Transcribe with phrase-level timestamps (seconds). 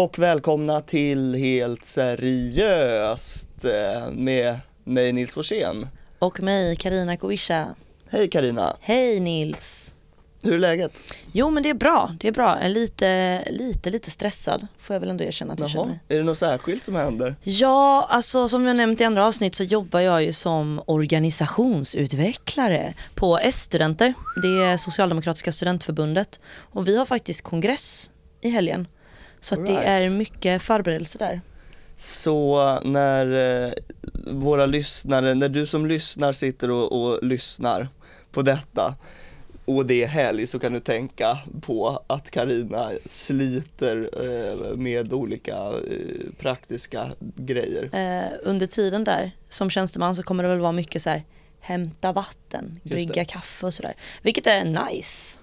[0.00, 5.88] Och välkomna till Helt seriöst eh, med mig Nils Forsén.
[6.18, 7.74] Och mig, Karina Kovisha.
[8.08, 8.76] Hej Karina.
[8.80, 9.94] Hej Nils.
[10.42, 11.14] Hur är läget?
[11.32, 12.56] Jo men det är bra, det är bra.
[12.56, 16.00] Jag är lite, lite, lite stressad får jag väl ändå erkänna att jag känner mig.
[16.08, 17.36] Är det något särskilt som händer?
[17.42, 23.38] Ja, alltså som jag nämnt i andra avsnitt så jobbar jag ju som organisationsutvecklare på
[23.38, 24.14] S-studenter.
[24.42, 26.40] Det är Socialdemokratiska studentförbundet.
[26.72, 28.10] Och vi har faktiskt kongress
[28.40, 28.86] i helgen.
[29.40, 29.86] Så att det Right.
[29.86, 31.40] är mycket förberedelse där.
[31.96, 33.72] Så när eh,
[34.26, 37.88] våra lyssnare, när du som lyssnar sitter och, och lyssnar
[38.32, 38.94] på detta
[39.64, 45.56] och det är helg så kan du tänka på att Karina sliter eh, med olika
[45.56, 47.90] eh, praktiska grejer.
[47.92, 51.24] Eh, under tiden där som tjänsteman så kommer det väl vara mycket så här
[51.60, 53.94] hämta vatten, brygga kaffe och sådär.
[54.22, 55.38] Vilket är nice.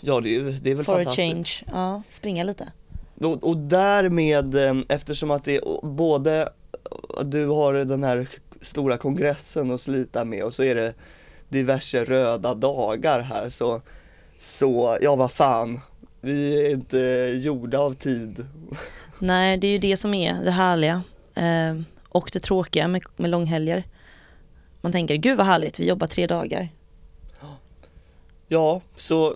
[0.00, 1.34] Ja det är, det är väl For a fantastiskt.
[1.34, 1.72] change.
[1.78, 2.68] Ja, springa lite.
[3.24, 6.48] Och, och därmed, eh, eftersom att det både,
[7.24, 8.28] du har den här
[8.62, 10.94] stora kongressen att slita med och så är det
[11.48, 13.82] diverse röda dagar här så,
[14.38, 15.80] så ja vad fan,
[16.20, 16.98] vi är inte
[17.42, 18.46] gjorda av tid.
[19.18, 21.02] Nej, det är ju det som är det härliga.
[21.34, 23.84] Eh, och det tråkiga med, med långhelger.
[24.80, 26.68] Man tänker, gud vad härligt, vi jobbar tre dagar.
[28.48, 29.34] Ja, så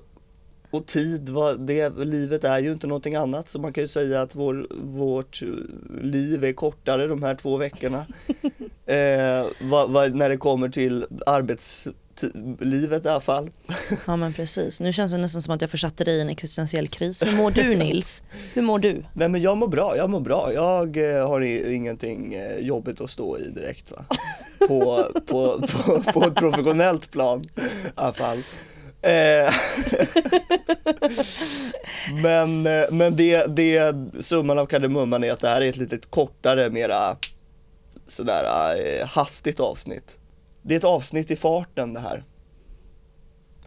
[0.70, 4.20] och tid, vad, det, livet är ju inte någonting annat så man kan ju säga
[4.20, 5.42] att vår, vårt
[6.00, 8.06] liv är kortare de här två veckorna.
[8.86, 13.50] eh, vad, vad, när det kommer till arbetslivet i alla fall.
[14.06, 14.80] Ja men precis.
[14.80, 17.22] Nu känns det nästan som att jag försatte dig i en existentiell kris.
[17.22, 18.22] Hur mår du Nils?
[18.54, 19.04] Hur mår du?
[19.12, 20.52] Nej men jag mår bra, jag mår bra.
[20.54, 24.04] Jag eh, har ingenting eh, jobbigt att stå i direkt va.
[24.68, 27.60] På, på, på, på ett professionellt plan i
[27.94, 28.38] alla fall.
[29.06, 29.54] Eh,
[32.22, 35.98] men eh, men det, det, summan av kardemumman är att det här är ett lite
[35.98, 37.16] kortare, mera
[38.06, 40.18] sådär eh, hastigt avsnitt.
[40.62, 42.24] Det är ett avsnitt i farten det här.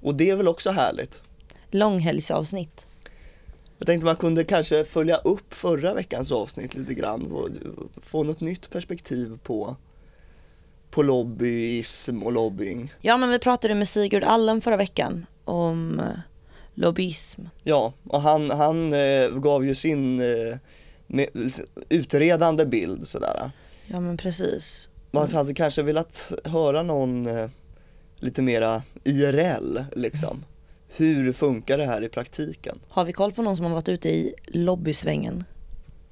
[0.01, 1.21] Och det är väl också härligt.
[1.71, 2.85] Långhelgsavsnitt.
[3.77, 7.49] Jag tänkte man kunde kanske följa upp förra veckans avsnitt lite grann och
[8.01, 9.75] få något nytt perspektiv på,
[10.99, 12.93] på lobbyism och lobbying.
[13.01, 16.05] Ja men vi pratade med Sigurd Allen förra veckan om eh,
[16.73, 17.41] lobbyism.
[17.63, 21.27] Ja, och han, han eh, gav ju sin eh,
[21.89, 23.51] utredande bild sådär.
[23.87, 24.89] Ja men precis.
[25.11, 27.49] Man hade kanske velat höra någon eh,
[28.15, 30.45] lite mera IRL liksom.
[30.87, 32.79] Hur funkar det här i praktiken?
[32.89, 35.43] Har vi koll på någon som har varit ute i lobbysvängen?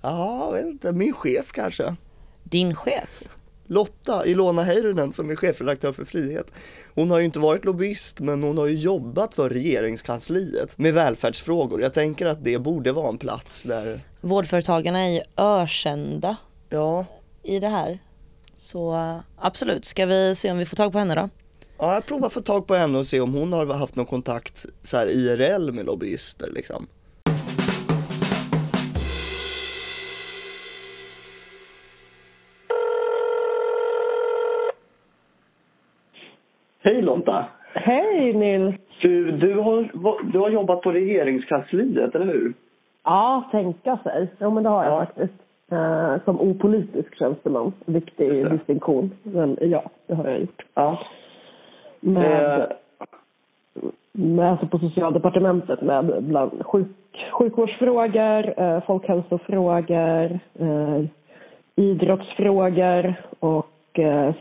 [0.01, 1.95] Ja, jag vet inte, min chef kanske.
[2.43, 3.23] Din chef?
[3.67, 6.53] Lotta Ilona Heirunen som är chefredaktör för Frihet.
[6.93, 11.81] Hon har ju inte varit lobbyist men hon har ju jobbat för regeringskansliet med välfärdsfrågor.
[11.81, 16.35] Jag tänker att det borde vara en plats där, Vårdföretagarna är ju ökända
[16.69, 17.05] ja,
[17.43, 17.99] i det här.
[18.55, 21.29] Så absolut, ska vi se om vi får tag på henne då?
[21.77, 24.65] ja jag provar få tag på henne och se om hon har haft någon kontakt
[24.83, 26.87] så här IRL med lobbyister liksom.
[36.87, 37.45] Hej Lotta!
[37.73, 38.75] Hej Nils!
[39.01, 39.89] Du, du, har,
[40.31, 42.53] du har jobbat på regeringskansliet, eller hur?
[43.03, 44.27] Ja, tänka sig.
[44.37, 45.05] Ja, men det har jag Ja.
[45.05, 45.33] faktiskt.
[45.71, 47.73] Eh, som opolitisk tjänsteman.
[47.85, 48.49] Viktig det.
[48.49, 49.11] distinktion.
[49.23, 50.65] Men ja, det har jag gjort.
[50.73, 50.99] Ja.
[51.99, 52.65] Med, Eh,
[54.11, 56.87] med, alltså på socialdepartementet med bland sjuk,
[57.31, 61.03] sjukvårdsfrågor, eh, folkhälsofrågor, eh,
[61.75, 63.65] idrottsfrågor och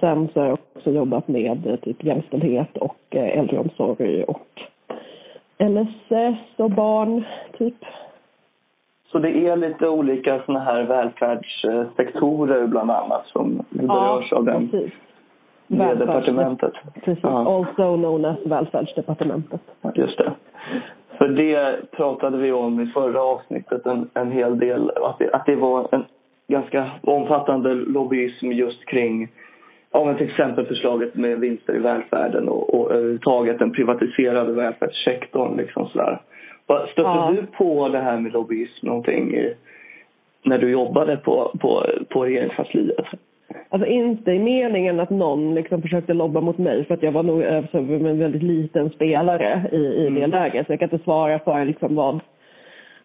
[0.00, 4.60] sen så har jag också jobbat med eh, typ jämställdhet och eh, äldreomsorg och
[5.58, 7.24] LSS och barn,
[7.58, 7.74] typ.
[9.12, 14.92] Så det är lite olika såna här välfärdssektorer bland annat som berörs av den, precis.
[15.66, 16.72] det departementet.
[17.04, 17.56] Precis, Ja.
[17.56, 19.60] also known as välfärdsdepartementet.
[19.94, 20.32] Just det.
[21.18, 25.46] För det pratade vi om i förra avsnittet en, en hel del, att det, att
[25.46, 26.04] det var en
[26.48, 29.28] ganska omfattande lobbyism just kring
[29.92, 35.56] ja, till exempel förslaget med vinster i välfärden och, och överhuvudtaget den privatiserade välfärdssektorn.
[35.56, 36.20] Liksom sådär.
[36.66, 37.34] Vad- Stötte Ja.
[37.36, 39.38] du på det här med lobbyism någonting
[40.44, 43.06] när du jobbade på, på, på regeringskansliet?
[43.68, 47.22] Alltså inte i meningen att någon liksom försökte lobba mot mig för att jag var
[47.22, 50.30] nog en väldigt liten spelare i, i det Mm.
[50.30, 50.66] läget.
[50.66, 52.20] Så jag kan inte svara för liksom vad,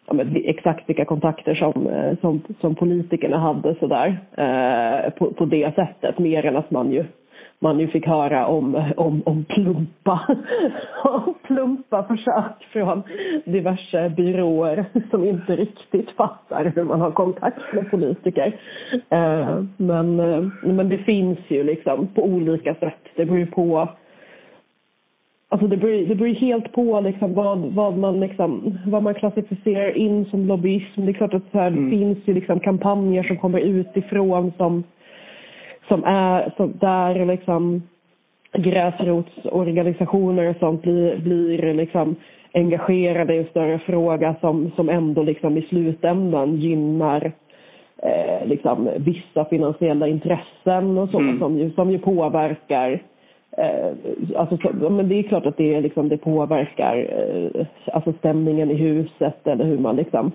[0.06, 4.18] ja, men exakt vilka kontakter som, eh, som, som politikerna hade sådär.
[4.36, 6.18] Eh, på, på det sättet.
[6.18, 7.04] Mer än att man ju
[7.62, 10.20] man ju fick höra om, om, om plumpa,
[11.04, 13.02] om plumpa försök från
[13.44, 18.56] diverse byråer som inte riktigt fattar hur man har kontakt med politiker.
[19.10, 23.02] Eh, men, eh, men det finns ju liksom på olika sätt.
[23.16, 23.88] Det beror ju på
[25.52, 29.96] Alltså det beror, det beror helt på liksom vad, vad, man liksom, vad man klassificerar
[29.96, 31.04] in som lobbyism.
[31.04, 31.84] Det är klart att så här, mm.
[31.84, 34.84] det finns ju liksom kampanjer som kommer utifrån som
[35.88, 37.82] som är som där liksom
[38.52, 42.16] gräsrotsorganisationer och sånt blir, blir liksom
[42.54, 47.32] engagerade i en större fråga som, som ändå liksom i slutändan gynnar
[48.02, 51.38] eh, liksom vissa finansiella intressen och så mm.
[51.38, 53.02] som, ju, som ju påverkar
[53.58, 53.92] eh,
[54.36, 59.46] alltså, men det är klart att det, liksom, det påverkar eh, alltså stämningen i huset
[59.46, 60.32] eller hur man liksom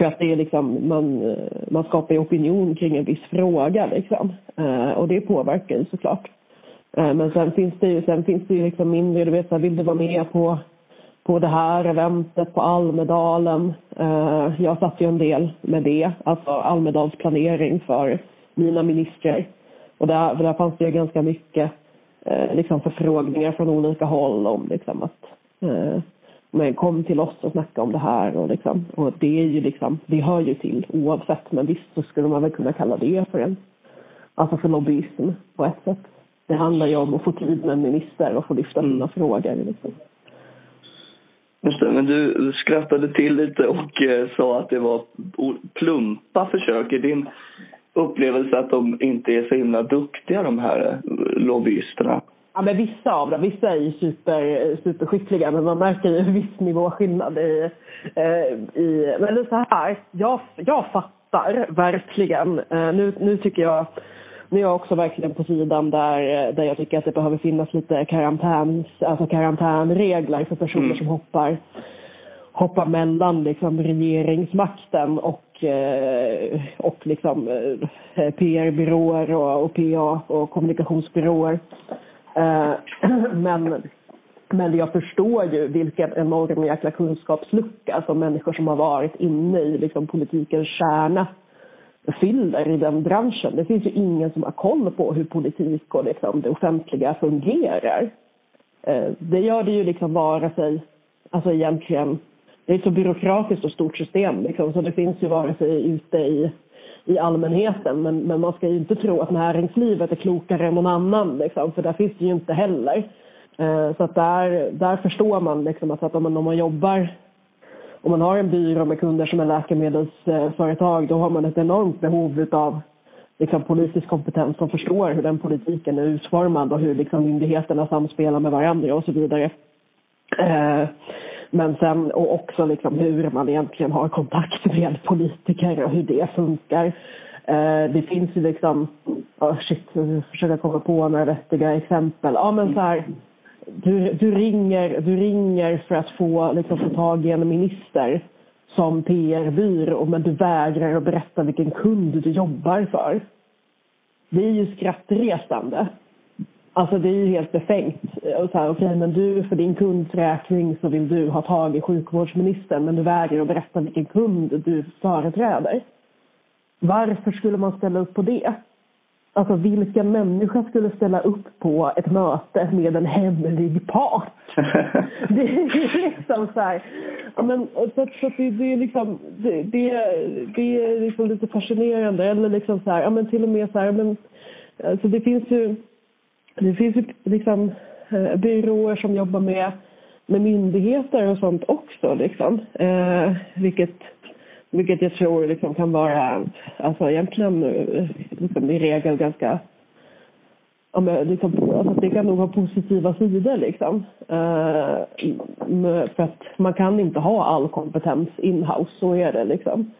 [0.00, 1.36] för att det är liksom, man, eh,
[1.70, 4.32] man skapar ju opinion kring en viss fråga liksom.
[4.56, 6.30] Eh, och det påverkar ju såklart.
[6.96, 9.54] Eh, men sen finns det ju, sen finns det ju liksom mindre, du vet så
[9.54, 10.58] här, vill du vara med på,
[11.24, 13.72] på det här eventet på Almedalen?
[13.96, 18.18] Eh, jag satt ju en del med det, alltså Almedalsplanering för
[18.54, 19.44] mina ministrar.
[19.98, 21.70] Och där, där fanns det ju ganska mycket
[22.30, 25.24] eh, liksom förfrågningar från olika håll om liksom att
[25.60, 26.02] eh,
[26.50, 29.60] men kom till oss och snacka om det här och liksom, och det är ju
[29.60, 33.24] liksom, det hör ju till oavsett, men visst så skulle man väl kunna kalla det
[33.30, 33.56] för en,
[34.34, 35.98] alltså för lobbyism på ett sätt.
[36.46, 39.08] Det handlar ju om att få tid med en minister och få lyfta sina mm.
[39.08, 39.90] frågor liksom.
[41.62, 45.02] Just det, men du skrattade till lite och eh, sa att det var
[45.74, 46.92] plumpa försök.
[46.92, 47.28] Är din
[47.94, 52.20] upplevelse att de inte är så himla duktiga de här eh, lobbyisterna?
[52.54, 53.40] Ja, men vissa av dem.
[53.40, 57.70] Vissa är ju super, superskickliga men man märker ju en viss nivåskillnad i...
[58.14, 62.58] Eh, i men det är så här, jag, jag fattar verkligen.
[62.58, 63.86] Eh, nu, nu tycker jag...
[64.52, 67.72] Nu är jag också verkligen på sidan där, där jag tycker att det behöver finnas
[67.72, 70.98] lite karantän, alltså karantänregler för personer mm.
[70.98, 71.56] som hoppar,
[72.52, 77.48] hoppar mellan liksom regeringsmakten och, Eh, och liksom,
[78.14, 81.58] eh, PR-byråer och, och PA och kommunikationsbyråer.
[82.34, 82.72] Eh,
[83.34, 83.82] men,
[84.48, 89.78] men jag förstår ju vilken enorm jäkla kunskapslucka som människor som har varit inne i
[89.78, 91.26] liksom, politikens kärna
[92.20, 93.56] fyller i den branschen.
[93.56, 98.10] Det finns ju ingen som har koll på hur politik och liksom, det offentliga fungerar.
[99.18, 100.82] Det gör det ju liksom vare sig,
[101.30, 102.18] alltså egentligen,
[102.70, 105.90] det är ett så byråkratiskt och stort system liksom, så det finns ju vare sig
[105.90, 106.50] ute i
[107.04, 108.02] i allmänheten.
[108.02, 111.72] Men, men man ska ju inte tro att näringslivet är klokare än någon annan, liksom,
[111.72, 112.96] för där finns det ju inte heller.
[113.58, 117.08] Eh, så att där, där förstår man liksom att, om, man, om man jobbar
[118.02, 122.00] om man har en byrå med kunder som är läkemedelsföretag då har man ett enormt
[122.00, 122.80] behov av
[123.38, 128.40] liksom, politisk kompetens som förstår hur den politiken är utformad och hur liksom, myndigheterna samspelar
[128.40, 129.50] med varandra och så vidare.
[130.38, 130.88] Eh,
[131.50, 136.28] men sen och också liksom hur man egentligen har kontakt med politiker och hur det
[136.34, 136.86] funkar.
[137.44, 138.88] Eh, det finns ju liksom,
[139.38, 142.34] oh shit, jag försöker komma på några vettiga exempel.
[142.34, 143.04] Ja men så här,
[143.66, 148.20] du, du, ringer, du ringer för att få, liksom, få tag i en minister
[148.76, 153.20] som PR-byrå men du vägrar att berätta vilken kund du jobbar för.
[154.30, 155.88] Det är ju skrattresande.
[156.72, 158.00] Alltså det är ju helt befängt.
[158.52, 162.84] Här, okay, men du, för din kunds räkning så vill du ha tag i sjukvårdsministern
[162.84, 165.80] men du vägrar att berätta vilken kund du företräder.
[166.78, 168.54] Varför skulle man ställa upp på det?
[169.32, 174.32] Alltså vilken människa skulle ställa upp på ett möte med en hemlig part?
[175.28, 176.82] det är liksom så här,
[177.42, 179.90] men, så, så det, det, är liksom, det, det,
[180.56, 182.24] det är liksom lite fascinerande.
[182.24, 184.16] Eller liksom så här, ja men till och med så här, men,
[184.84, 185.76] alltså det finns ju
[186.54, 187.70] det finns ju liksom
[188.08, 189.72] eh, byråer som jobbar med,
[190.26, 192.14] med myndigheter och sånt också.
[192.14, 192.60] Liksom.
[192.72, 193.94] Eh, vilket,
[194.70, 196.44] vilket jag tror liksom kan vara,
[196.76, 199.58] alltså egentligen eh, liksom i regel ganska
[200.92, 203.56] Ja, men liksom, alltså det kan nog ha positiva sidor.
[203.56, 204.04] Liksom.
[204.28, 204.98] Eh,
[206.16, 209.44] för att man kan inte ha all kompetens in-house, så är det.
[209.44, 209.90] Liksom.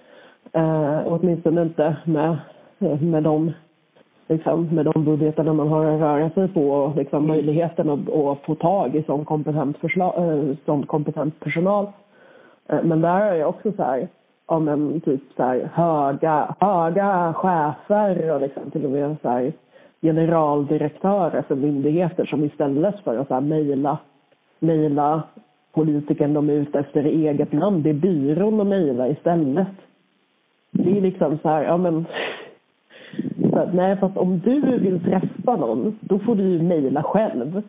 [0.52, 2.36] Eh, åtminstone inte med,
[2.78, 3.52] eh, med de
[4.30, 7.28] liksom, med de budgetarna man har att röra sig på och liksom, mm.
[7.28, 11.86] möjligheten att, att få tag i sån kompetent, äh, sån kompetent personal.
[12.68, 14.08] Äh, men där är det också så här,
[14.46, 19.52] om en typ så här, höga, höga chefer och liksom, till och med så här,
[20.02, 23.98] generaldirektörer för myndigheter som istället för att så här, mejla,
[24.58, 25.22] mejla
[25.72, 29.68] politikern de är ute efter eget namn, det är byrån att mejla istället.
[30.70, 32.06] Det är liksom så här, ja men
[33.60, 37.62] så här, nej fast om du vill träffa någon, då får du ju mejla själv.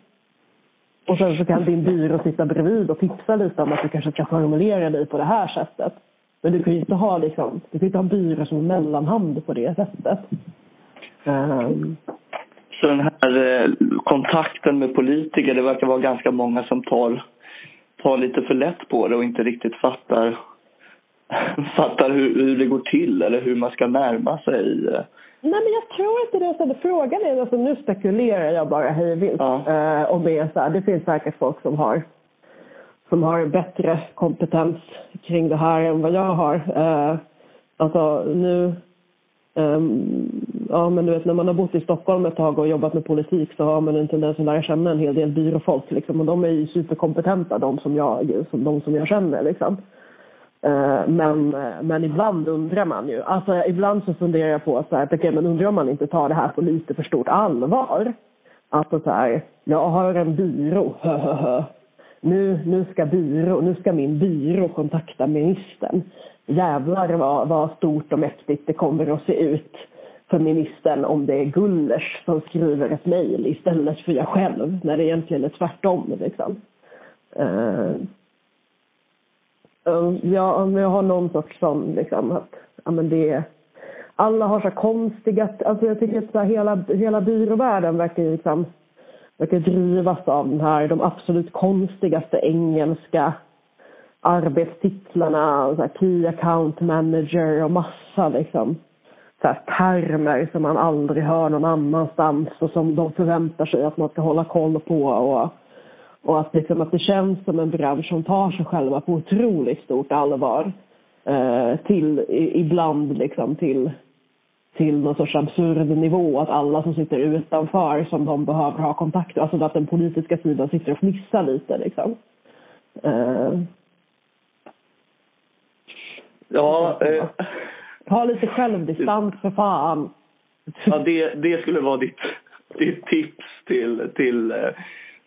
[1.07, 4.11] Och sen så kan din byrå sitta bredvid och tipsa lite om att du kanske
[4.11, 5.93] ska formulera dig på det här sättet.
[6.41, 9.45] Men du kan ju inte ha liksom, du kan inte ha en byrå som mellanhand
[9.45, 10.19] på det sättet.
[11.23, 11.97] Um,
[12.81, 13.69] så den här eh,
[14.03, 17.23] kontakten med politiker, det verkar vara ganska många som tar,
[18.03, 20.37] tar lite för lätt på det och inte riktigt fattar,
[21.75, 24.87] fattar hur, hur det går till eller hur man ska närma sig.
[24.87, 25.01] Eh,
[25.43, 25.49] Eh.
[25.49, 26.73] Nej, men jag tror inte det.
[26.73, 29.39] Så frågan är, alltså, nu spekulerar jag bara hejvilt.
[29.39, 29.55] Ja.
[29.55, 32.03] Eh, om det är så här, det finns säkert folk som har
[33.11, 34.75] som har bättre kompetens
[35.23, 36.55] kring det här än vad jag har.
[36.55, 37.17] Eh,
[37.77, 38.73] alltså nu
[39.53, 42.93] Um, ja, men du vet, när man har bott i Stockholm ett tag och jobbat
[42.93, 45.91] med politik så har man en tendens att lära känna en hel del byråfolk.
[45.91, 49.43] Liksom, och de är ju superkompetenta, de som jag, som, de som jag känner.
[49.43, 49.77] Liksom.
[50.61, 51.49] Eh, men,
[51.81, 53.21] men ibland undrar man ju.
[53.21, 56.29] Alltså, ibland så funderar jag på så här, okay, men undrar om man inte tar
[56.29, 58.13] det här på lite för stort allvar.
[58.69, 60.93] Alltså så här, jag har en byrå.
[62.21, 66.01] nu, nu, ska byrå, nu ska min byrå kontakta ministern
[66.45, 69.75] jävlar vad, vad stort och mäktigt det kommer att se ut
[70.29, 74.97] för ministern om det är Gullers som skriver ett mejl istället för jag själv, när
[74.97, 76.13] det egentligen är tvärtom.
[76.19, 76.61] Liksom.
[77.39, 77.91] Uh,
[79.85, 83.43] Ehm, ja, jag har någon sorts sån, liksom, att ja, men det
[84.15, 88.65] alla har så konstiga, alltså jag tycker att så hela, hela byråvärlden verkar liksom,
[89.37, 93.33] verkar drivas av den här, de absolut konstigaste engelska
[94.21, 98.75] arbetstitlarna, så här, Key Account Manager och massa liksom
[99.41, 103.97] så här, termer som man aldrig hör någon annanstans och som de förväntar sig att
[103.97, 105.03] man ska hålla koll på.
[105.03, 105.49] Och,
[106.23, 109.83] och att, liksom, att det känns som en bransch som tar sig själva på otroligt
[109.83, 110.71] stort allvar.
[111.23, 113.91] Eh, till ibland liksom till,
[114.77, 116.39] till någon sorts absurd nivå.
[116.39, 120.37] Att alla som sitter utanför som de behöver ha kontakt med, alltså att den politiska
[120.37, 122.15] sidan sitter och fnissar lite liksom.
[123.03, 123.51] Eh,
[126.53, 126.99] Ja.
[127.01, 127.25] Eh,
[128.05, 130.09] Ta lite självdistans för fan.
[130.85, 132.19] Ja, det, det skulle vara ditt,
[132.77, 134.69] ditt tips till, till eh,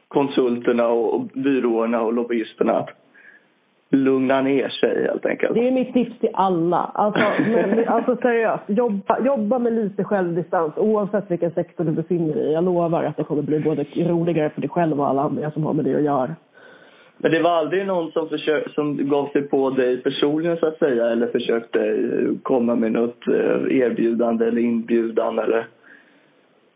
[0.08, 2.72] konsulterna och byråerna och lobbyisterna.
[2.72, 2.90] Att
[3.90, 5.54] lugna ner sig helt enkelt.
[5.54, 6.90] Det är mitt tips till alla.
[6.94, 12.44] Alltså, men, alltså seriöst, jobba, jobba med lite självdistans oavsett vilken sektor du befinner dig
[12.44, 12.52] i.
[12.52, 15.64] Jag lovar att det kommer bli både roligare för dig själv och alla andra som
[15.66, 16.34] har med det att göra.
[17.18, 20.78] Men det var aldrig någon som, försök, som gav sig på dig personligen så att
[20.78, 25.66] säga eller försökte eh, komma med något eh, erbjudande eller inbjudan eller?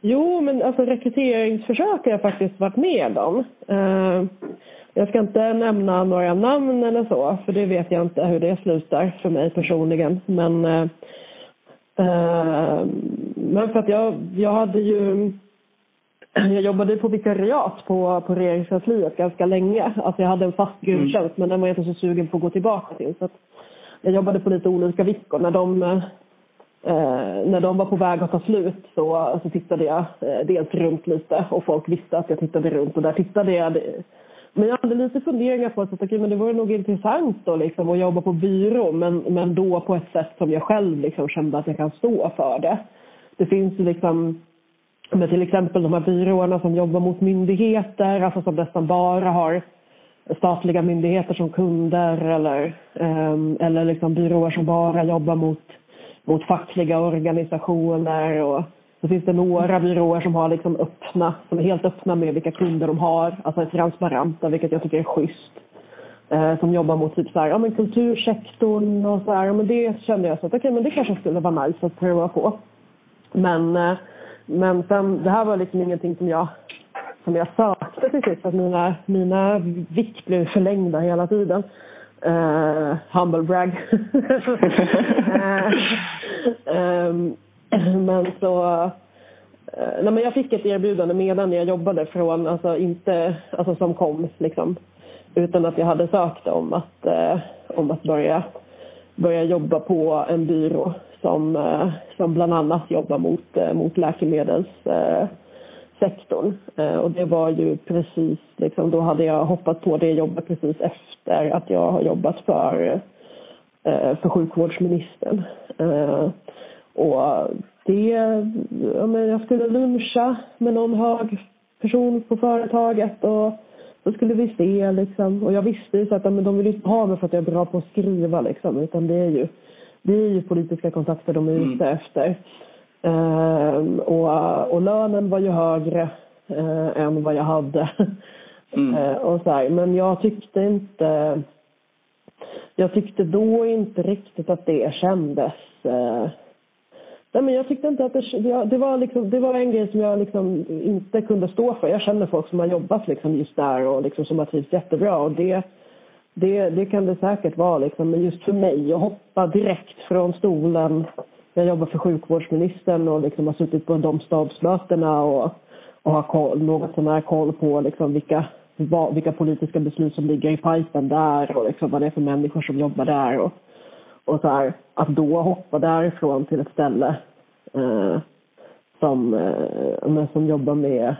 [0.01, 3.45] Jo, men alltså rekryteringsförsök har jag faktiskt varit med om.
[3.71, 4.25] Uh,
[4.95, 8.57] jag ska inte nämna några namn eller så, för det vet jag inte hur det
[8.63, 10.21] slutar för mig personligen.
[10.27, 10.83] Men, uh,
[12.01, 12.87] uh,
[13.35, 15.33] men för att jag, jag hade ju
[16.55, 19.93] jag jobbade på vikariat på, på regeringskansliet ganska länge.
[19.97, 20.99] Alltså jag hade en fast mm.
[20.99, 23.15] gudstjänst men den var jag inte så sugen på att gå tillbaka till.
[23.19, 23.29] Så
[24.01, 25.39] jag jobbade på lite olika vickor.
[25.39, 26.01] När de,
[26.89, 30.69] eh, när de var på väg att ta slut så, så tittade jag eh, dels
[30.71, 33.79] runt lite och folk visste att jag tittade runt och där tittade jag.
[34.53, 37.91] Men jag hade lite funderingar på att okay, men det vore nog intressant då, liksom,
[37.91, 41.59] att jobba på byrå men, men då på ett sätt som jag själv liksom, kände
[41.59, 42.79] att jag kan stå för det.
[43.37, 44.41] Det finns liksom
[45.11, 49.63] med till exempel de här byråerna som jobbar mot myndigheter, alltså som nästan bara har
[50.37, 55.63] statliga myndigheter som kunder eller, ehm, eller liksom byråer som bara jobbar mot,
[56.29, 58.43] mot fackliga organisationer.
[58.43, 58.63] Och
[59.01, 62.51] så finns det några byråer som har liksom öppna, som är helt öppna med vilka
[62.51, 65.53] kunder de har, alltså är transparenta, vilket jag tycker är schysst.
[66.33, 69.53] Uh, som jobbar mot typ så här, ja, men kultursektorn och så här.
[69.53, 72.29] Men det kände jag så att okay, men det kanske skulle vara nice att pröva
[72.29, 72.59] på.
[73.33, 73.95] Men uh,
[74.51, 76.49] men sen, det här var liksom ingenting som jag,
[77.25, 78.47] som jag sökte till sist.
[78.47, 79.59] Att mina, mina
[79.89, 81.63] vick blev förlängda hela tiden.
[82.27, 83.69] Uh, humble brag.
[83.93, 84.23] um,
[86.67, 87.37] Ehm,
[88.07, 88.85] men så...
[89.73, 93.95] Eh, nej, men jag fick ett erbjudande medan jag jobbade från, alltså inte, alltså som
[93.95, 94.77] kom liksom.
[95.35, 98.43] Utan att jag hade sökt om att, eh, om att börja,
[99.15, 106.53] börja jobba på en byrå som, eh, som bland annat jobbar mot, eh, mot läkemedelssektorn.
[106.77, 110.77] Eh, och det var ju precis, liksom, då hade jag hoppat på det jobbet precis
[110.81, 113.01] efter att jag har jobbat för,
[114.23, 115.43] för sjukvårdsministern.
[116.95, 117.51] Och
[117.87, 118.11] det,
[118.95, 121.39] ja, men jag skulle luncha med någon hög
[121.81, 123.53] person på företaget och
[124.05, 125.43] så skulle vi se liksom.
[125.43, 127.47] Och jag visste ju så att men de vill inte ha mig för att jag
[127.47, 129.49] är bra på att skriva liksom, utan det är ju
[130.03, 131.73] det är ju politiska kontakter de är mm.
[131.73, 132.37] ute efter.
[133.03, 136.09] Ehm, och, och lönen var ju högre
[136.47, 137.91] eh, än vad jag hade.
[138.73, 138.95] Mm.
[138.95, 139.69] Eh, och så här.
[139.71, 141.43] Men jag tyckte inte...
[142.81, 145.53] Jag tyckte då inte riktigt att det kändes...
[145.83, 146.29] Eh,
[147.33, 148.65] nej men jag tyckte inte att det...
[148.65, 151.89] Det var, liksom, det var en grej som jag liksom inte kunde stå för.
[151.89, 155.19] Jag känner folk som har jobbat liksom just där och liksom som har trivts jättebra.
[155.19, 155.63] Och det,
[156.35, 157.79] det, det kan det säkert vara.
[157.79, 158.11] Liksom.
[158.11, 161.05] Men just för mig, att hoppa direkt från stolen.
[161.55, 165.51] Jag jobbar för sjukvårdsministern och liksom har suttit på de stabsmötena och,
[166.03, 168.45] och har koll, något sån här koll på liksom vilka,
[168.87, 172.21] vad, vilka politiska beslut som ligger i pipen där och liksom vad det är för
[172.21, 173.39] människor som jobbar där.
[173.39, 173.53] Och,
[174.25, 177.17] och så här, att då hoppa därifrån till ett ställe
[177.75, 178.19] eh,
[179.01, 181.17] som, eh, som jobbar med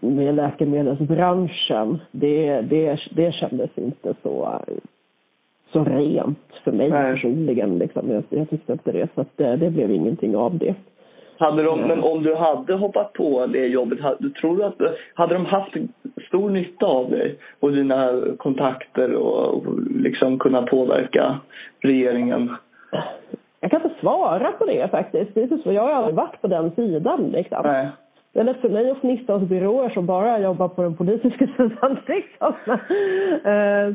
[0.00, 4.60] med läkemedelsbranschen, det, det, det kändes inte så,
[5.72, 7.14] så rent för mig Nej.
[7.14, 7.78] personligen.
[7.78, 8.10] Liksom.
[8.10, 10.74] Jag, jag tyckte inte det, så att det, det blev ingenting av det.
[11.42, 14.76] Hade de, men om du hade hoppat på det jobbet, hade, tror du att,
[15.14, 15.76] hade de haft
[16.28, 21.40] stor nytta av dig och dina kontakter och, och liksom kunna påverka
[21.80, 22.56] regeringen?
[23.60, 25.34] Jag kan inte svara på det faktiskt.
[25.34, 27.30] Det är så, jag har aldrig varit på den sidan.
[27.32, 27.60] Liksom.
[27.64, 27.88] Nej.
[28.32, 31.46] Det är lätt för mig att fnissa hos byråer som bara jobbar på den politiska
[31.56, 31.98] sidan.
[32.06, 32.54] Liksom.
[33.44, 33.86] Eh,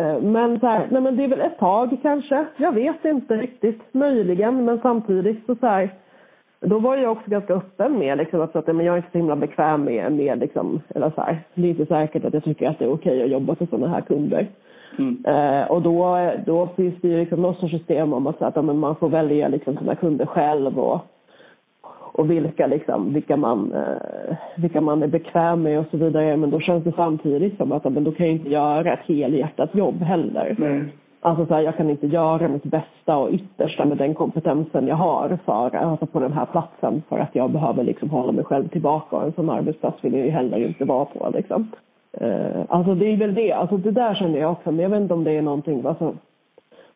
[0.00, 2.44] eh, Men, så här, nej, men det är väl ett tag kanske.
[2.56, 3.94] Jag vet inte riktigt.
[3.94, 4.64] Möjligen.
[4.64, 5.90] Men samtidigt så, så här,
[6.60, 9.18] då var jag också ganska öppen med liksom, att, att men jag är inte så
[9.18, 12.68] himla bekväm med, med liksom, eller så här, det är inte säkert att jag tycker
[12.68, 14.46] att det är okej att jobba för sådana här kunder.
[14.98, 15.24] Mm.
[15.26, 18.78] Eh, och då, då finns det ju liksom något sorts system om att, att men
[18.78, 21.00] man får välja liksom sina kunder själv och,
[22.12, 26.36] och vilka, liksom, vilka, man, eh, vilka man är bekväm med och så vidare.
[26.36, 29.74] Men då känns det samtidigt som att men då kan jag inte göra ett helhjärtat
[29.74, 30.56] jobb heller.
[30.58, 30.84] Nej.
[31.26, 34.96] Alltså så här, jag kan inte göra mitt bästa och yttersta med den kompetensen jag
[34.96, 38.68] har för, alltså på den här platsen för att jag behöver liksom hålla mig själv
[38.68, 41.30] tillbaka och en sån arbetsplats vill jag ju heller inte vara på.
[41.34, 41.68] Liksom.
[42.12, 45.00] Eh, alltså det är väl det, alltså det där känner jag också, men jag vet
[45.00, 46.14] inte om det är någonting, alltså,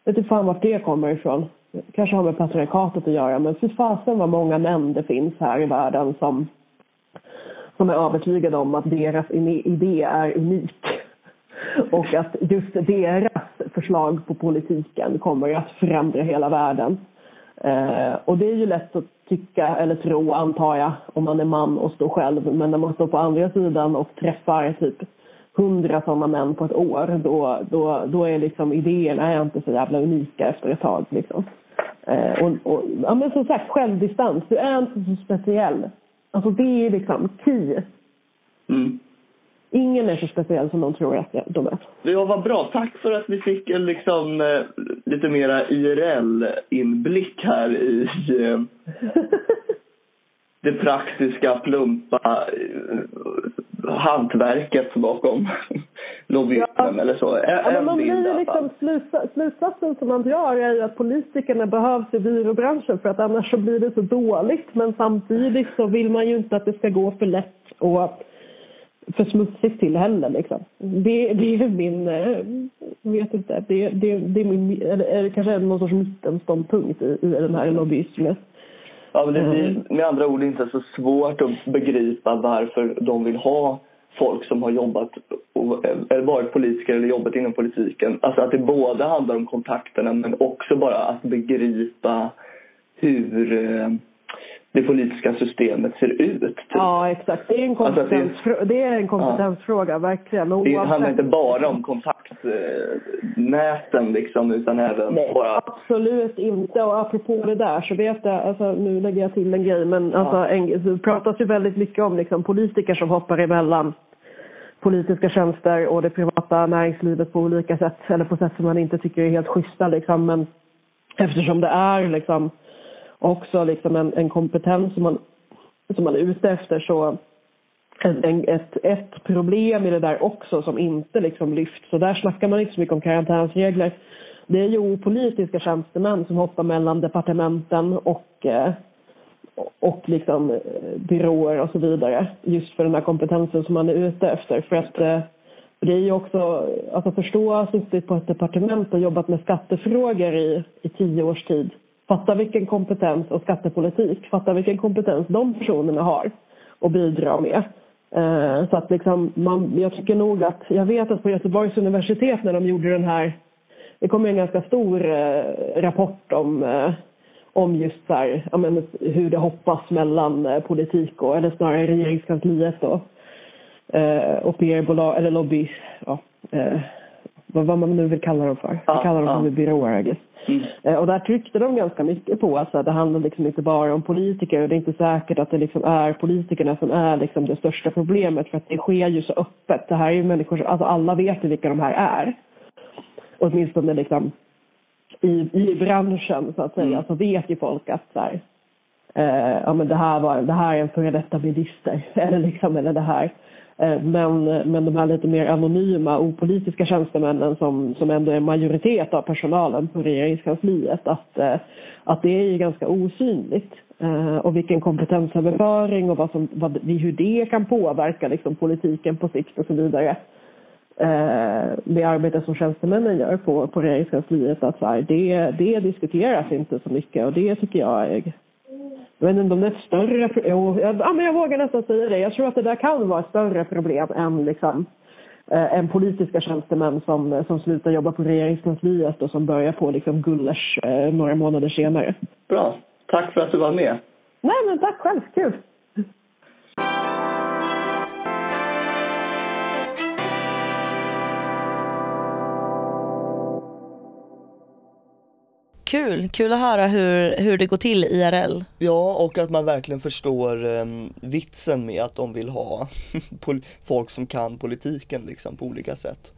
[0.05, 1.45] vet inte fan vart det kommer ifrån.
[1.93, 5.61] Kanske har med patriarkatet att göra, men fy fasen vad många män det finns här
[5.61, 6.49] i världen som,
[7.77, 10.85] som är övertygade om att deras idé är unik.
[11.91, 13.40] Och att just deras
[13.91, 16.99] förslag på politiken kommer att förändra hela världen.
[17.57, 21.45] Eh, och det är ju lätt att tycka eller tro, antar jag, om man är
[21.45, 22.55] man och står själv.
[22.55, 25.03] Men när man står på andra sidan och träffar typ
[25.57, 29.73] hundra sådana män på ett år, då, då, då är liksom idéerna är inte så
[29.73, 31.05] jävla unika efter ett tag.
[31.09, 31.45] Liksom.
[32.03, 34.45] Eh, och, och, ja, men som sagt, självdistans.
[34.49, 35.91] Du är inte så speciell.
[36.31, 37.83] Alltså det är liksom key.
[38.69, 38.99] Mm.
[39.73, 41.77] Ingen är så speciell som de tror att de är.
[42.03, 42.69] Ja, vad bra.
[42.73, 44.61] Tack för att vi fick en liksom, eh,
[45.07, 48.61] lite mera IRL-inblick här i eh,
[50.63, 52.99] det praktiska, plumpa eh,
[53.89, 55.49] hantverket bakom
[56.27, 57.01] lobbyismen Ja.
[57.01, 57.37] eller så.
[57.37, 62.15] En, Ja, man blir liksom slutsats, slutsatsen som man drar är ju att politikerna behövs
[62.15, 64.67] i byråbranschen för att annars så blir det så dåligt.
[64.73, 68.03] Men samtidigt så vill man ju inte att det ska gå för lätt och
[69.17, 70.31] för smutsigt till heller.
[70.31, 70.65] Liksom.
[70.79, 72.39] Det, det är min, eh,
[73.03, 77.55] vet inte, det, det, det är min, eller, kanske någon sorts mittenståndpunkt i, i den
[77.55, 78.37] här lobbyismen.
[79.13, 79.83] Ja, men det blir Mm.
[79.91, 83.81] med andra ord inte så svårt att begripa varför de vill ha
[84.19, 85.11] folk som har jobbat
[85.53, 88.19] och, eller varit politiker eller jobbat inom politiken.
[88.23, 92.31] Alltså att det både handlar om kontakterna men också bara att begripa
[92.97, 93.89] hur eh,
[94.73, 96.41] det politiska systemet ser ut.
[96.41, 96.57] Typ.
[96.75, 97.43] Ja, exakt.
[97.49, 98.11] Det är en, Alltså att
[98.69, 100.53] det är- en kompetensfråga, verkligen.
[100.53, 105.57] Och Det handlar oavsett- inte bara om kontaktnäten liksom utan även Nej, bara...
[105.57, 106.83] absolut inte.
[106.83, 110.15] Och apropå det där så vet jag, alltså, nu lägger jag till en grej, men
[110.15, 113.95] alltså, en, det pratas ju väldigt mycket om liksom, politiker som hoppar emellan
[114.81, 118.99] politiska tjänster och det privata näringslivet på olika sätt, eller på sätt som man inte
[118.99, 119.89] tycker är helt schyssta.
[119.89, 120.27] Liksom.
[120.27, 120.47] Men
[121.17, 122.51] eftersom det är liksom,
[123.21, 125.19] också liksom, en, en kompetens som man,
[125.95, 127.17] som man är ute efter så
[128.05, 131.91] en, ett, ett problem i det där också som inte liksom lyfts.
[131.91, 133.93] Så där snackar man inte så mycket om karantänsregler.
[134.47, 138.73] Det är ju opolitiska tjänstemän som hoppar mellan departementen och, eh,
[139.81, 140.59] och liksom eh,
[140.97, 142.27] byråer och så vidare.
[142.43, 144.61] Just för den här kompetensen som man är ute efter.
[144.61, 145.21] För att eh,
[145.81, 149.41] det är ju också, alltså förstå att ha suttit på ett departement och jobbat med
[149.41, 151.71] skattefrågor i, i tio års tid.
[152.11, 156.31] Fatta vilken kompetens och skattepolitik, fatta vilken kompetens de personerna har
[156.79, 157.63] och bidra med.
[158.15, 162.45] Eh, så att liksom man, jag tycker nog att, jag vet att på Göteborgs universitet
[162.45, 163.33] när de gjorde den här,
[163.99, 165.45] det kom en ganska stor eh,
[165.77, 166.93] rapport om, eh,
[167.53, 173.01] om just så här, menar, hur det hoppas mellan politik och, eller snarare regeringskansliet då,
[174.43, 175.71] och PR-bolag, eller lobby,
[176.07, 176.19] ja,
[177.53, 178.79] vad, vad man nu vill kalla dem för.
[178.87, 179.43] Ja, Vi kallar dem ja.
[179.43, 180.19] för byråer, I guess.
[180.49, 180.63] Mm.
[180.83, 183.63] Eh, Och där tryckte de ganska mycket på att så här, det handlar liksom inte
[183.63, 187.17] bara om politiker och det är inte säkert att det liksom är politikerna som är
[187.17, 189.89] liksom det största problemet för att det sker ju så öppet.
[189.89, 192.35] Det här är ju människor, som- alltså alla vet ju vilka de här är.
[193.39, 194.33] Åtminstone liksom
[195.21, 197.05] i, i branschen så att säga Mm.
[197.07, 198.41] så vet ju folk att så här,
[199.15, 202.77] eh, ja men det här, var, det här är en före detta minister eller liksom
[202.77, 203.31] eller det här.
[203.81, 209.15] Eh, men, men de här lite mer anonyma, opolitiska tjänstemännen som, som ändå är majoritet
[209.15, 211.57] av personalen på regeringskansliet, att, eh,
[212.05, 213.73] att det är ju ganska osynligt.
[213.99, 219.29] Eh, och vilken kompetensöverföring och vad som, vad, hur det kan påverka liksom, politiken på
[219.29, 220.17] sikt och så vidare.
[221.85, 226.79] Det arbete som tjänstemännen gör på, på regeringskansliet, att så här, det, det diskuteras inte
[226.79, 228.33] så mycket och det tycker jag är
[229.29, 231.83] vet inte om det är ett större pro- jo, jag, ja, men jag vågar nästan
[231.83, 232.19] säga det.
[232.19, 234.87] Jag tror att det där kan vara ett större problem än, liksom,
[235.51, 240.23] eh, än politiska tjänstemän som, som slutar jobba på regeringskansliet och som börjar på liksom,
[240.23, 242.15] Gullers eh, några månader senare.
[242.49, 242.75] Bra.
[243.07, 243.99] Tack för att du var med.
[244.41, 245.21] Nej, men tack själv.
[245.35, 245.53] Kul!
[255.91, 258.65] Kul, kul att höra hur, hur det går till IRL.
[258.79, 262.89] Ja, och att man verkligen förstår um, vitsen med att de vill ha
[263.85, 266.33] folk som kan politiken liksom på olika sätt.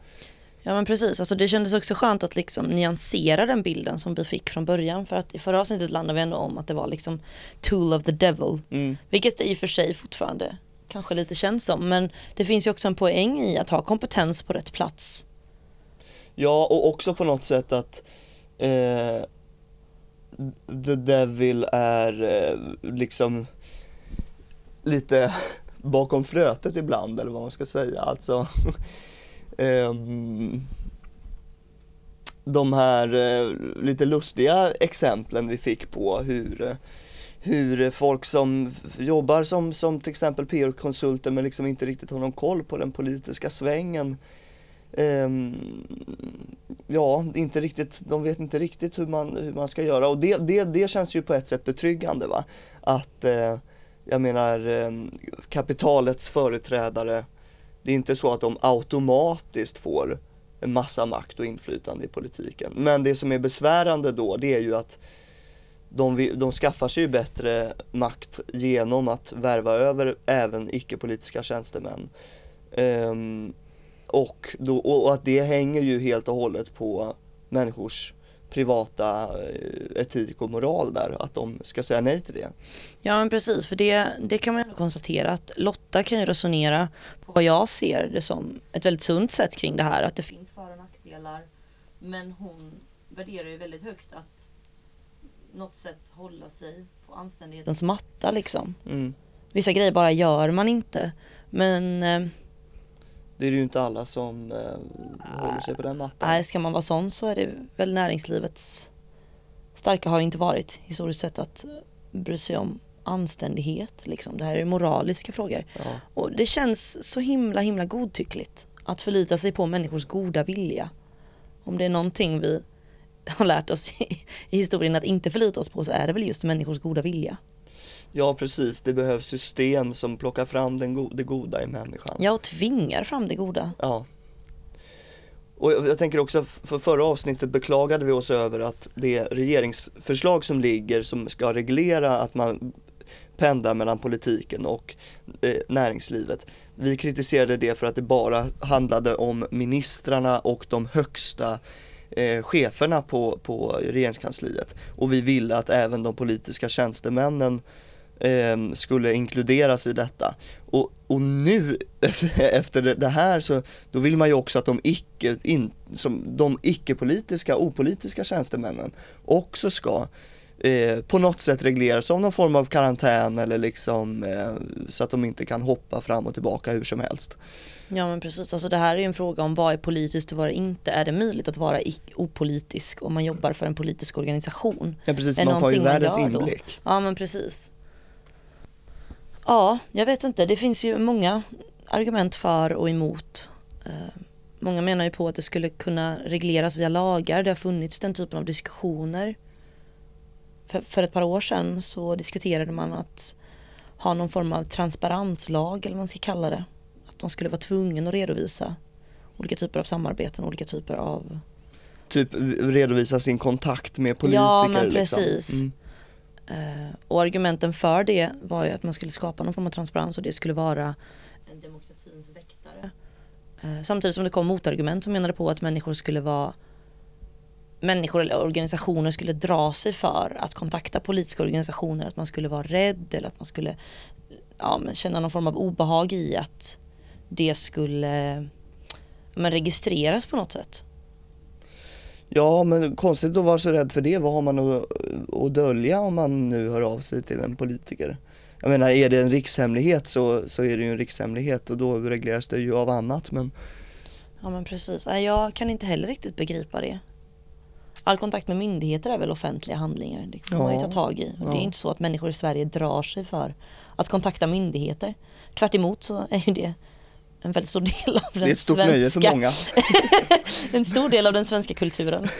[0.63, 4.25] Ja men precis, alltså det kändes också skönt att liksom nyansera den bilden som vi
[4.25, 6.87] fick från början för att i förra avsnittet landade vi ändå om att det var
[6.87, 7.19] liksom
[7.61, 8.59] tool of the devil.
[8.69, 8.97] Mm.
[9.09, 12.71] Vilket det i och för sig fortfarande kanske lite känns som men det finns ju
[12.71, 15.25] också en poäng i att ha kompetens på rätt plats.
[16.35, 18.03] Ja, och också på något sätt att
[18.57, 19.25] eh,
[20.85, 23.47] The Devil är eh, liksom
[24.83, 25.33] lite
[25.77, 28.01] bakom flötet ibland eller vad man ska säga.
[28.01, 28.47] Alltså
[29.57, 30.61] ehm,
[32.43, 33.51] de här eh,
[33.83, 36.75] lite lustiga exemplen vi fick på hur eh,
[37.45, 42.31] hur folk som jobbar som, som till exempel PR-konsulter men liksom inte riktigt har någon
[42.31, 44.17] koll på den politiska svängen
[44.97, 45.55] Ehm,
[46.87, 50.37] ja, inte riktigt, de vet inte riktigt hur man, hur man ska göra och det,
[50.37, 52.43] det, det känns ju på ett sätt betryggande va.
[52.81, 53.57] Att, eh,
[54.05, 55.11] jag menar, ehm,
[55.49, 57.25] kapitalets företrädare,
[57.83, 60.19] det är inte så att de automatiskt får
[60.59, 62.73] en massa makt och inflytande i politiken.
[62.75, 64.99] Men det som är besvärande då, det är ju att
[65.89, 72.09] de, de skaffar sig ju bättre makt genom att värva över även icke-politiska tjänstemän.
[72.77, 73.53] Um,
[74.13, 77.15] och, då, och att det hänger ju helt och hållet på
[77.49, 78.13] människors
[78.49, 82.49] privata eh, etik och moral där, att de ska säga nej till det.
[83.01, 86.89] Ja men precis, för det, det kan man ju konstatera att Lotta kan ju resonera
[87.25, 90.23] på vad jag ser det som ett väldigt sunt sätt kring det här, att det
[90.23, 91.41] finns för och nackdelar.
[91.99, 92.71] Men hon
[93.09, 94.49] värderar ju väldigt högt att
[95.53, 98.75] något sätt hålla sig på anständighetens matta liksom.
[98.85, 99.13] Mm.
[99.51, 101.11] Vissa grejer bara gör man inte.
[101.49, 102.29] Men eh,
[103.43, 104.57] Det är ju inte alla som eh,
[105.41, 106.29] håller sig på den mattan.
[106.29, 108.89] nej, ska man vara sån så är det väl näringslivets
[109.75, 111.65] starka har ju inte varit historiskt sett att
[112.11, 114.37] bry sig om anständighet liksom.
[114.37, 115.63] Det här är moraliska frågor.
[115.75, 115.83] Ja.
[116.13, 120.89] Och det känns så himla himla godtyckligt att förlita sig på människors goda vilja.
[121.63, 122.63] Om det är någonting vi
[123.27, 124.03] har lärt oss i,
[124.49, 127.37] i historien att inte förlita oss på så är det väl just människors goda vilja.
[128.13, 128.81] Ja, precis.
[128.81, 132.15] Det behövs system som plockar fram den go- det goda i människan.
[132.19, 133.71] Ja, och tvingar fram det goda.
[133.79, 134.05] Ja.
[135.57, 140.43] Och jag, jag tänker också, för förra avsnittet beklagade vi oss över att det regeringsförslag
[140.43, 142.73] som ligger som ska reglera att man
[143.37, 144.95] pendlar mellan politiken och
[145.41, 146.45] eh, näringslivet.
[146.75, 151.59] Vi kritiserade det för att det bara handlade om ministrarna och de högsta
[152.11, 154.75] eh, cheferna på, på regeringskansliet.
[154.95, 157.61] Och vi ville att även de politiska tjänstemännen
[158.19, 160.35] eh, skulle inkluderas i detta.
[160.65, 161.77] Och, och nu
[162.37, 166.59] efter, det- här så då vill man ju också att de icke, in, som, de
[166.61, 168.91] icke-politiska, opolitiska tjänstemännen
[169.25, 170.07] också ska
[170.59, 174.53] eh, på något sätt regleras som någon form av karantän eller liksom eh,
[174.89, 177.37] så att de inte kan hoppa fram och tillbaka hur som helst.
[177.87, 180.37] Ja men precis, alltså det här är ju en fråga om vad är politiskt och
[180.37, 180.91] vad är inte.
[180.91, 181.79] Är det möjligt att vara
[182.15, 184.95] opolitisk om man jobbar för en politisk organisation?
[185.05, 186.39] Ja precis, Är man får ju världens gör då?
[186.39, 186.79] inblick.
[186.83, 187.71] Ja men precis.
[189.45, 190.45] Ja, jag vet inte.
[190.45, 191.41] Det finns ju många
[191.87, 193.49] argument för och emot.
[193.85, 193.91] Eh,
[194.59, 197.43] Många menar ju på att det skulle kunna regleras via lagar.
[197.43, 199.35] Det har funnits den typen av diskussioner.
[200.67, 203.35] för, för ett par år sedan så diskuterade man att
[203.97, 206.63] ha någon form av transparenslag eller vad man ska kalla det.
[207.07, 208.75] Att man skulle vara tvungen att redovisa
[209.37, 211.39] olika typer av samarbeten, olika typer av
[212.09, 212.29] Typ
[212.59, 215.17] redovisa sin kontakt med politiker Ja, men liksom.
[215.23, 215.53] precis.
[215.61, 215.71] Mm.
[216.49, 220.17] Eh, och argumenten för det var ju att man skulle skapa någon form av transparens
[220.17, 220.95] och det skulle vara
[221.51, 222.91] en demokratins väktare.
[223.61, 226.53] Eh, samtidigt som det kom motargument som menade på att människor skulle vara
[227.79, 232.63] människor eller organisationer skulle dra sig för att kontakta politiska organisationer, att man skulle vara
[232.63, 233.75] rädd eller att man skulle
[234.57, 236.77] ja, men känna någon form av obehag i att
[237.29, 238.47] det skulle
[239.35, 240.85] men registreras på något sätt.
[242.35, 244.85] Ja men konstigt att vara så rädd för det, vad har man att,
[245.33, 248.17] att dölja om man nu hör av sig till en politiker?
[248.61, 251.99] Jag menar är det en rikshemlighet så, så är det ju en rikshemlighet och då
[251.99, 253.51] regleras det ju av annat men
[254.41, 256.99] Ja men precis, jag kan inte heller riktigt begripa det.
[258.03, 261.19] All kontakt med myndigheter är väl offentliga handlingar, det får man ju Ja, ta tag
[261.19, 261.31] i.
[261.39, 261.61] Och det är ja.
[261.61, 263.53] inte så att människor i Sverige drar sig för
[263.95, 265.13] att kontakta myndigheter.
[265.53, 266.73] Tvärt emot så är ju det
[267.43, 269.51] en väldigt stor del av den det är ett stort svenska, nöje för många.
[270.73, 272.27] en stor del av den svenska kulturen.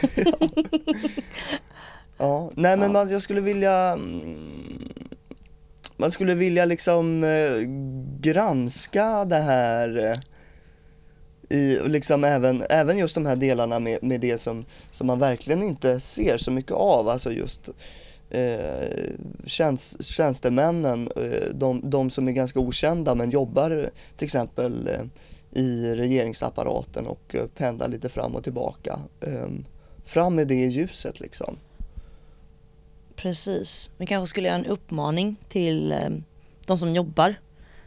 [2.18, 2.92] Ja, nej men Ja.
[2.92, 4.88] man, jag skulle vilja mm,
[5.96, 7.60] Man skulle vilja liksom eh,
[8.20, 10.18] granska det här eh,
[11.58, 15.62] i liksom även, även just de här delarna med, med det som, som man verkligen
[15.62, 17.68] inte ser så mycket av, alltså just
[18.34, 19.10] eh,
[19.46, 25.94] tjänst, tjänstemännen, eh, de, de som är ganska okända men jobbar till exempel eh, i
[25.94, 28.98] regeringsapparaten och eh, pendlar lite fram och tillbaka.
[29.20, 29.48] Eh,
[30.04, 31.56] fram med det i ljuset liksom.
[33.16, 35.94] Precis, vi kanske skulle göra en uppmaning till
[36.66, 37.34] de som jobbar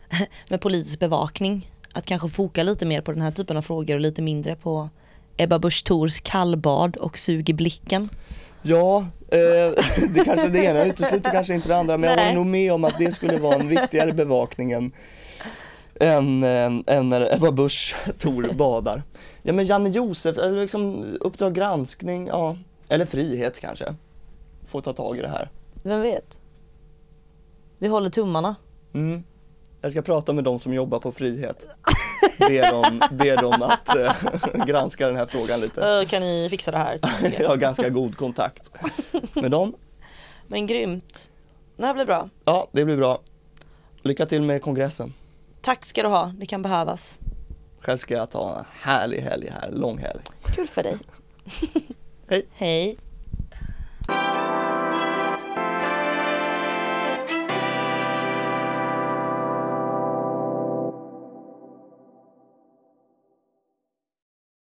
[0.49, 4.01] med politisk bevakning att kanske foka lite mer på den här typen av frågor och
[4.01, 4.89] lite mindre på
[5.38, 8.10] Ebba Busch Thors kallbad och sug i blicken.
[8.62, 12.25] Ja, det kanske det ena utesluter kanske inte det andra men jag Nej.
[12.25, 14.91] håller nog med om att det skulle vara en viktigare bevakning än,
[15.99, 19.03] än, än, än när Ebba Busch Thor badar.
[19.41, 22.57] Ja men Janne Josef, eller liksom Uppdrag granskning, ja,
[22.89, 23.95] eller frihet kanske.
[24.67, 25.49] Få ta tag i det här.
[25.83, 26.39] Vem vet?
[27.77, 28.55] Vi håller tummarna.
[28.93, 29.23] Mm.
[29.81, 31.67] Jag ska prata med de som jobbar på frihet.
[32.39, 34.11] Be dem, be dem att eh,
[34.65, 35.81] granska den här frågan lite.
[35.81, 36.99] Ö, Kan ni fixa det här?
[37.39, 38.71] Jag har ganska god kontakt
[39.33, 39.75] med dem.
[40.47, 41.31] Men grymt.
[41.77, 42.29] Det här blir bra.
[42.45, 43.21] Ja, det blir bra.
[44.01, 45.13] Lycka till med kongressen.
[45.61, 47.19] Tack ska du ha, det kan behövas.
[47.79, 50.19] Själv ska jag ta en härlig helg här, lång helg.
[50.55, 50.97] Kul för dig.
[52.29, 52.45] Hej.
[52.53, 52.97] Hej.